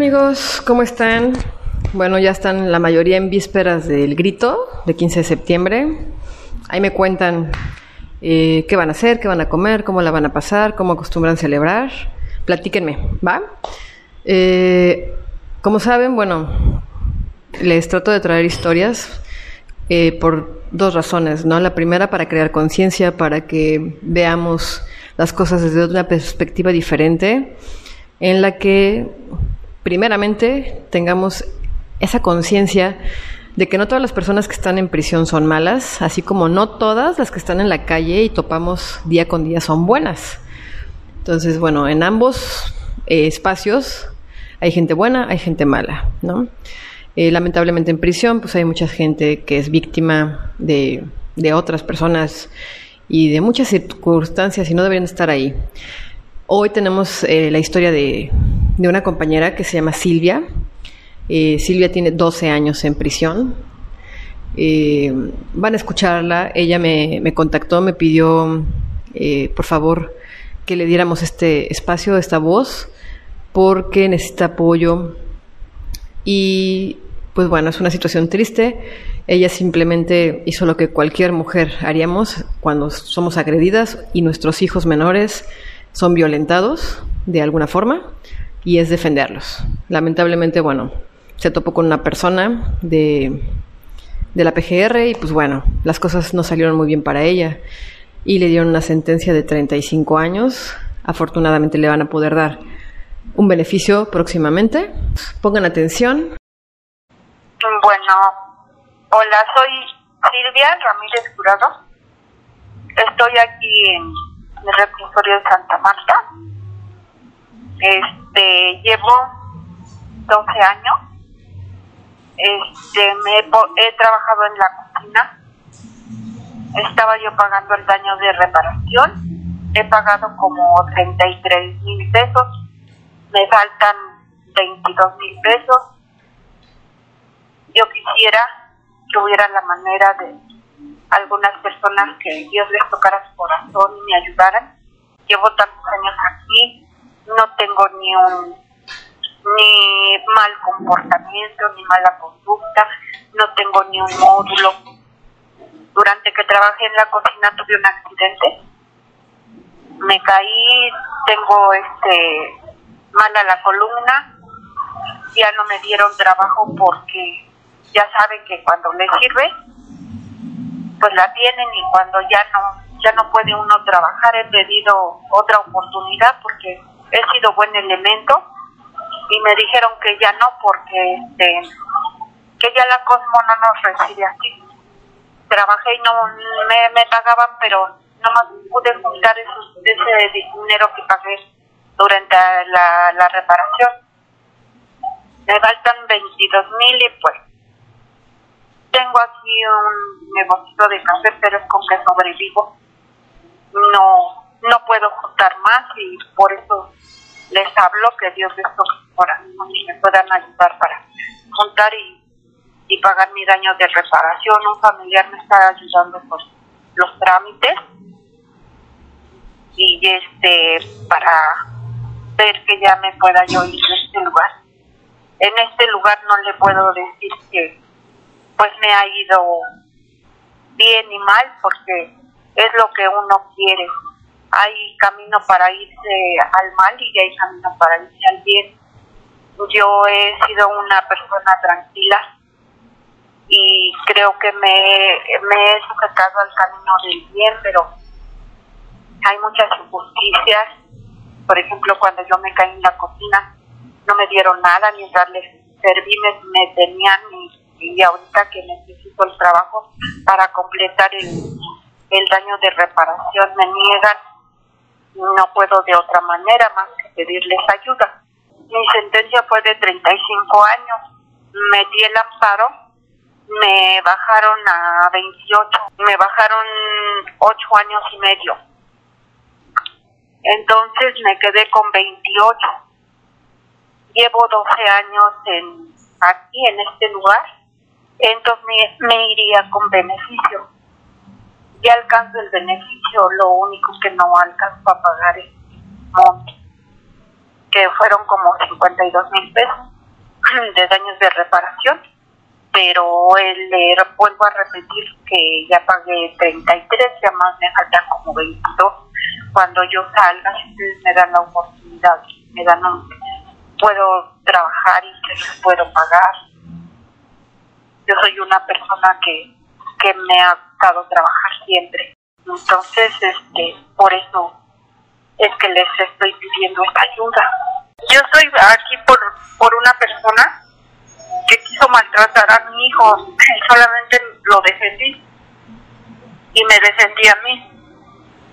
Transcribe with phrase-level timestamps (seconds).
[0.00, 0.62] amigos?
[0.66, 1.34] ¿Cómo están?
[1.92, 5.98] Bueno, ya están la mayoría en vísperas del grito de 15 de septiembre.
[6.70, 7.52] Ahí me cuentan
[8.22, 10.94] eh, qué van a hacer, qué van a comer, cómo la van a pasar, cómo
[10.94, 11.90] acostumbran celebrar.
[12.46, 13.42] Platíquenme, ¿va?
[14.24, 15.12] Eh,
[15.60, 16.82] como saben, bueno,
[17.60, 19.20] les trato de traer historias
[19.90, 21.60] eh, por dos razones, ¿no?
[21.60, 24.82] La primera para crear conciencia, para que veamos
[25.18, 27.54] las cosas desde una perspectiva diferente,
[28.18, 29.06] en la que
[29.82, 31.44] primeramente tengamos
[32.00, 32.98] esa conciencia
[33.56, 36.68] de que no todas las personas que están en prisión son malas, así como no
[36.70, 40.38] todas las que están en la calle y topamos día con día son buenas.
[41.18, 42.74] Entonces, bueno, en ambos
[43.06, 44.08] eh, espacios
[44.60, 46.48] hay gente buena, hay gente mala, ¿no?
[47.16, 51.04] Eh, lamentablemente en prisión, pues hay mucha gente que es víctima de,
[51.36, 52.48] de otras personas
[53.08, 55.54] y de muchas circunstancias y no deberían estar ahí.
[56.46, 58.30] Hoy tenemos eh, la historia de,
[58.80, 60.42] de una compañera que se llama Silvia.
[61.28, 63.54] Eh, Silvia tiene 12 años en prisión.
[64.56, 65.12] Eh,
[65.52, 66.50] van a escucharla.
[66.54, 68.64] Ella me, contactó, me pidió,
[69.12, 70.16] eh, por favor,
[70.64, 72.88] que le diéramos este espacio, esta voz,
[73.52, 75.14] porque necesita apoyo.
[76.24, 76.96] Y
[77.34, 78.80] pues bueno, es una situación triste.
[79.26, 85.44] Ella simplemente hizo lo que cualquier mujer haríamos cuando somos agredidas y nuestros hijos menores
[85.92, 88.14] son violentados de alguna forma
[88.64, 89.64] y es defenderlos.
[89.88, 90.92] Lamentablemente, bueno,
[91.36, 93.42] se topó con una persona de,
[94.34, 97.58] de la PGR y pues bueno, las cosas no salieron muy bien para ella
[98.24, 100.76] y le dieron una sentencia de 35 años.
[101.04, 102.58] Afortunadamente le van a poder dar
[103.34, 104.92] un beneficio próximamente.
[105.40, 106.36] Pongan atención.
[107.60, 108.14] Bueno,
[109.10, 109.68] hola, soy
[110.30, 111.84] Silvia Ramírez Curado.
[112.88, 114.12] Estoy aquí en
[114.66, 116.24] el reclusorio de Santa Marta
[117.80, 119.12] este, llevo
[120.26, 121.10] 12 años.
[122.36, 125.40] Este, me he, trabajado en la cocina.
[126.88, 129.70] Estaba yo pagando el daño de reparación.
[129.74, 132.68] He pagado como 33 mil pesos.
[133.32, 133.96] Me faltan
[134.54, 135.76] 22 mil pesos.
[137.74, 138.38] Yo quisiera
[139.12, 140.34] que hubiera la manera de
[141.10, 144.76] algunas personas que Dios les tocara su corazón y me ayudaran.
[145.26, 146.86] Llevo tantos años aquí,
[147.36, 148.70] no tengo ni un
[149.42, 152.88] ni mal comportamiento, ni mala conducta,
[153.32, 154.74] no tengo ni un módulo.
[155.94, 158.62] Durante que trabajé en la cocina tuve un accidente,
[159.98, 160.90] me caí,
[161.26, 162.60] tengo este
[163.12, 164.36] mala la columna,
[165.34, 167.48] ya no me dieron trabajo porque
[167.92, 169.50] ya saben que cuando les sirve,
[171.00, 175.58] pues la tienen y cuando ya no ya no puede uno trabajar he pedido otra
[175.58, 178.44] oportunidad porque he sido buen elemento
[179.30, 181.62] y me dijeron que ya no porque este
[182.58, 184.62] que ya la Cosmo no nos recibe aquí.
[185.48, 186.12] Trabajé y no
[186.68, 191.36] me, me pagaban, pero no más pude juntar esos, ese dinero que pagué
[191.96, 193.90] durante la, la reparación.
[195.46, 197.36] Me faltan 22 mil y pues
[198.90, 202.76] tengo aquí un negocio de café, pero es con que sobrevivo.
[203.72, 206.92] No, no puedo juntar más y por eso
[207.50, 209.00] les hablo que Dios les toque
[209.74, 211.04] y me puedan ayudar para
[211.52, 212.22] juntar y,
[212.88, 214.56] y pagar mi daño de reparación.
[214.74, 216.40] Un familiar me está ayudando con
[216.94, 217.74] los trámites
[219.76, 220.78] y este
[221.08, 221.66] para
[222.36, 224.50] ver que ya me pueda yo ir de este lugar.
[225.38, 227.80] En este lugar no le puedo decir que
[228.56, 229.60] pues me ha ido
[230.76, 232.14] bien y mal porque
[232.54, 233.86] es lo que uno quiere
[234.50, 238.78] hay camino para irse al mal y hay camino para irse al bien.
[239.72, 242.38] Yo he sido una persona tranquila
[243.48, 247.94] y creo que me, he sujetado al camino del bien, pero
[249.24, 250.68] hay muchas injusticias.
[251.46, 253.56] Por ejemplo, cuando yo me caí en la cocina,
[254.06, 255.44] no me dieron nada, mientras les
[255.80, 259.92] serví me, me tenían y, y ahorita que necesito el trabajo
[260.24, 261.28] para completar el,
[262.10, 264.16] el daño de reparación me niegan
[265.14, 268.22] no puedo de otra manera más que pedirles ayuda.
[268.58, 271.20] Mi sentencia fue de 35 años.
[271.72, 272.68] Metí el amparo,
[273.48, 276.66] me bajaron a 28, me bajaron
[277.38, 278.56] 8 años y medio.
[280.42, 282.58] Entonces me quedé con 28.
[284.14, 287.44] Llevo 12 años en, aquí, en este lugar.
[288.18, 290.79] Entonces me, me iría con beneficio
[291.82, 295.50] ya alcanzo el beneficio, lo único que no alcanzo a pagar es
[296.12, 296.52] monte.
[297.70, 299.88] que fueron como 52 mil pesos
[300.74, 302.00] de daños de reparación,
[302.72, 308.92] pero le vuelvo a repetir que ya pagué 33, ya más me faltan como 22.
[309.52, 312.22] Cuando yo salga, ustedes me dan la oportunidad,
[312.52, 313.08] me dan un,
[313.78, 316.34] puedo trabajar y puedo pagar.
[318.06, 319.54] Yo soy una persona que,
[320.00, 322.14] que me ha gustado trabajar siempre.
[322.38, 324.60] Entonces, este, por eso
[325.38, 327.50] es que les estoy pidiendo esta ayuda.
[328.12, 329.18] Yo estoy aquí por,
[329.58, 330.64] por una persona
[331.46, 335.22] que quiso maltratar a mi hijo y solamente lo defendí
[336.54, 337.70] y me defendí a mí.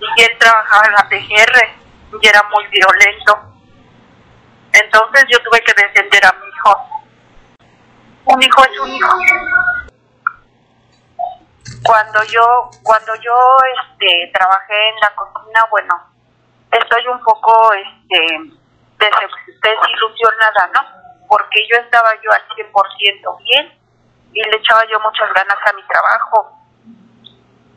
[0.00, 3.48] Y él trabajaba en la PGR y era muy violento.
[4.72, 6.88] Entonces yo tuve que defender a mi hijo.
[8.26, 9.18] Un hijo es un hijo.
[11.88, 13.34] Cuando yo, cuando yo
[13.80, 15.94] este, trabajé en la cocina, bueno,
[16.70, 18.18] estoy un poco este,
[18.98, 20.82] desilusionada, ¿no?
[21.26, 23.72] Porque yo estaba yo al 100% bien
[24.34, 26.58] y le echaba yo muchas ganas a mi trabajo.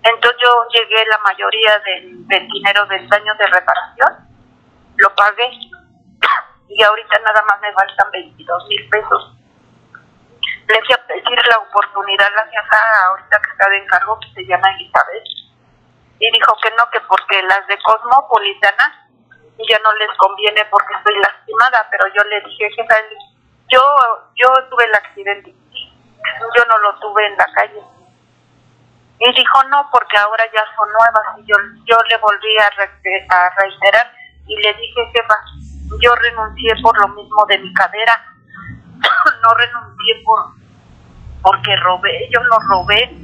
[0.04, 4.28] Entonces yo llegué la mayoría del, del dinero del daño de reparación,
[4.98, 5.52] lo pagué
[6.68, 9.38] y ahorita nada más me faltan 22 mil pesos.
[10.68, 12.78] Le fui pedir la oportunidad la jefa
[13.08, 15.24] ahorita que está de encargo, que se llama Elizabeth,
[16.20, 19.08] y dijo que no, que porque las de Cosmopolitana
[19.70, 22.96] ya no les conviene porque estoy lastimada, pero yo le dije, jefa,
[23.70, 23.82] yo,
[24.36, 25.54] yo tuve el accidente,
[26.56, 27.82] yo no lo tuve en la calle.
[29.20, 31.38] Y dijo, no, porque ahora ya son nuevas.
[31.38, 34.12] Y yo, yo le volví a, a reiterar
[34.48, 35.36] y le dije, jefa,
[36.02, 38.26] yo renuncié por lo mismo de mi cadera,
[39.44, 40.61] no renuncié por
[41.42, 43.18] porque robé, yo no robé.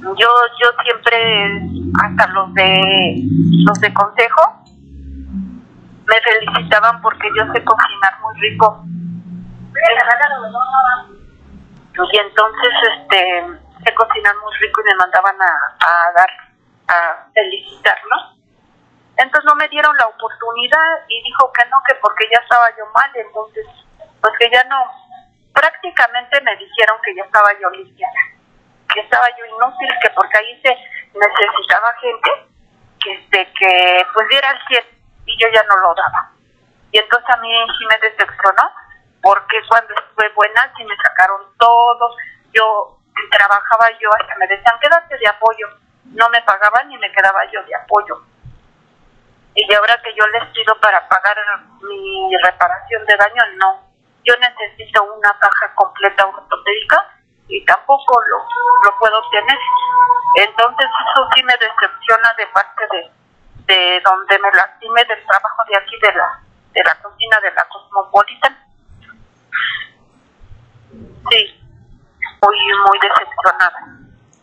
[0.00, 0.28] Yo
[0.60, 1.62] yo siempre
[2.02, 3.14] hasta los de
[3.64, 4.64] los de consejo
[6.06, 8.84] me felicitaban porque yo sé cocinar muy rico.
[12.12, 13.20] Y entonces este
[13.84, 15.52] sé cocinar muy rico y me mandaban a,
[15.86, 16.30] a dar
[16.88, 18.34] a felicitarlos
[19.16, 22.84] entonces no me dieron la oportunidad y dijo que no, que porque ya estaba yo
[22.92, 23.66] mal, entonces
[24.20, 24.76] pues que ya no,
[25.54, 28.20] prácticamente me dijeron que ya estaba yo listiana,
[28.92, 30.76] que estaba yo inútil, que porque ahí se
[31.14, 32.30] necesitaba gente
[33.00, 34.84] que, este, que pues diera el 100
[35.26, 36.30] y yo ya no lo daba.
[36.92, 38.70] Y entonces a mí sí me decepcionó,
[39.22, 42.16] porque cuando estuve buena sí me sacaron todo,
[42.52, 42.98] yo
[43.30, 45.68] trabajaba yo hasta me decían quédate de apoyo,
[46.04, 48.20] no me pagaban ni me quedaba yo de apoyo
[49.54, 51.36] y ahora que yo les pido para pagar
[51.82, 53.83] mi reparación de daño, no.
[54.24, 57.10] Yo necesito una caja completa ortopédica
[57.48, 58.38] y tampoco lo,
[58.84, 59.58] lo puedo obtener.
[60.36, 63.10] Entonces eso sí me decepciona de parte de,
[63.66, 66.40] de donde me lastime del trabajo de aquí de la
[66.72, 68.58] de la cocina de la Cosmopolitan.
[71.30, 71.60] Sí,
[72.42, 73.78] muy muy decepcionada,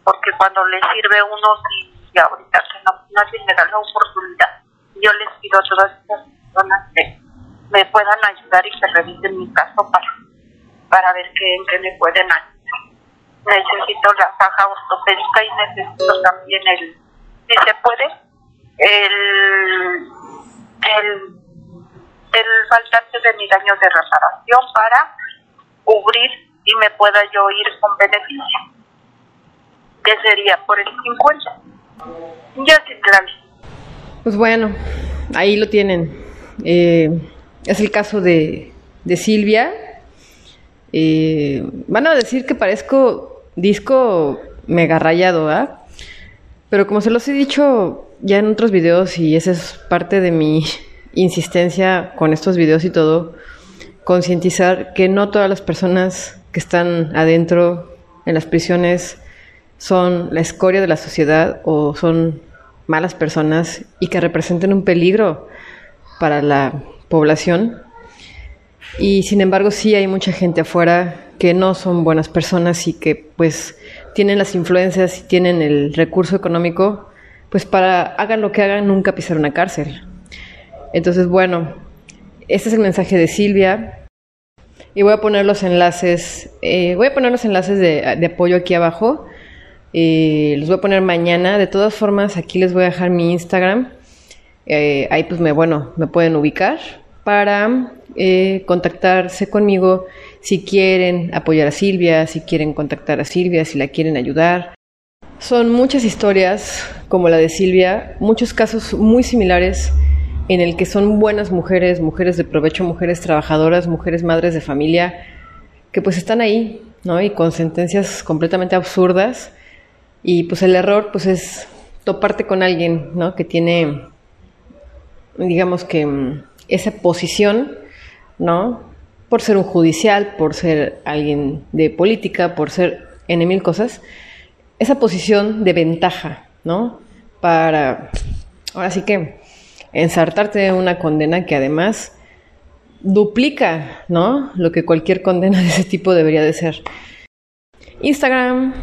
[0.04, 1.62] porque cuando le sirve uno
[2.14, 4.62] y ahorita que no nadie me da la oportunidad
[5.02, 6.01] yo les pido a todas
[7.72, 10.08] me puedan ayudar y que revisen mi caso para,
[10.90, 12.52] para ver qué, en qué me pueden ayudar.
[13.46, 16.98] Necesito la caja ortopédica y necesito también el,
[17.48, 18.06] si se puede,
[18.78, 19.14] el,
[21.00, 21.42] el,
[22.34, 25.16] el faltante de mi daño de reparación para
[25.84, 26.32] cubrir
[26.64, 28.60] y me pueda yo ir con beneficio,
[30.04, 31.62] que sería por el 50.
[32.68, 33.28] Ya sí, claro.
[34.24, 34.76] Pues bueno,
[35.36, 36.12] ahí lo tienen.
[36.64, 37.10] Eh,
[37.66, 38.72] es el caso de,
[39.04, 39.72] de Silvia.
[40.94, 45.86] Eh, van a decir que parezco disco mega rayado, ¿ah?
[46.70, 50.32] Pero como se los he dicho ya en otros videos y esa es parte de
[50.32, 50.64] mi
[51.14, 53.36] insistencia con estos videos y todo,
[54.04, 59.18] concientizar que no todas las personas que están adentro en las prisiones
[59.78, 62.42] son la escoria de la sociedad o son
[62.88, 65.48] malas personas y que representen un peligro
[66.20, 66.74] para la
[67.12, 67.84] población.
[68.98, 73.30] Y sin embargo sí hay mucha gente afuera que no son buenas personas y que
[73.36, 73.78] pues
[74.16, 77.10] tienen las influencias y tienen el recurso económico
[77.50, 80.02] pues para hagan lo que hagan nunca pisar una cárcel.
[80.94, 81.76] Entonces bueno,
[82.48, 84.00] este es el mensaje de Silvia
[84.96, 88.74] y voy a poner los enlaces, eh, voy a poner los enlaces de, apoyo aquí
[88.74, 89.28] abajo
[89.94, 91.58] eh, los voy a poner mañana.
[91.58, 93.90] De todas formas, aquí les voy a dejar mi Instagram.
[94.66, 96.80] Eh, ahí pues me, bueno, me pueden ubicar
[97.24, 100.06] para eh, contactarse conmigo
[100.42, 104.74] si quieren apoyar a Silvia, si quieren contactar a Silvia, si la quieren ayudar.
[105.40, 109.92] Son muchas historias como la de Silvia, muchos casos muy similares
[110.48, 115.26] en el que son buenas mujeres, mujeres de provecho, mujeres trabajadoras, mujeres madres de familia,
[115.92, 117.22] que pues están ahí, ¿no?
[117.22, 119.54] Y con sentencias completamente absurdas.
[120.24, 121.68] Y pues el error pues es
[122.04, 123.36] toparte con alguien, ¿no?
[123.36, 124.02] Que tiene,
[125.38, 127.78] digamos que mm, esa posición,
[128.38, 128.84] ¿no?
[129.30, 134.02] Por ser un judicial, por ser alguien de política, por ser en mil cosas,
[134.80, 137.00] esa posición de ventaja, ¿no?
[137.40, 138.12] Para,
[138.74, 139.40] ahora sí que,
[139.94, 142.14] ensartarte una condena que además
[143.02, 144.52] duplica, ¿no?
[144.56, 146.82] Lo que cualquier condena de ese tipo debería de ser.
[148.02, 148.74] Instagram,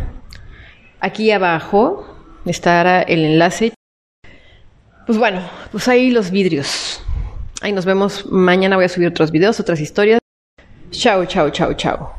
[1.00, 2.06] aquí abajo
[2.44, 3.72] estará el enlace.
[5.08, 5.40] Pues bueno,
[5.72, 7.00] pues ahí los vidrios.
[7.62, 8.26] Ahí nos vemos.
[8.26, 10.20] Mañana voy a subir otros videos, otras historias.
[10.90, 12.12] Chao, chao, chao, chao.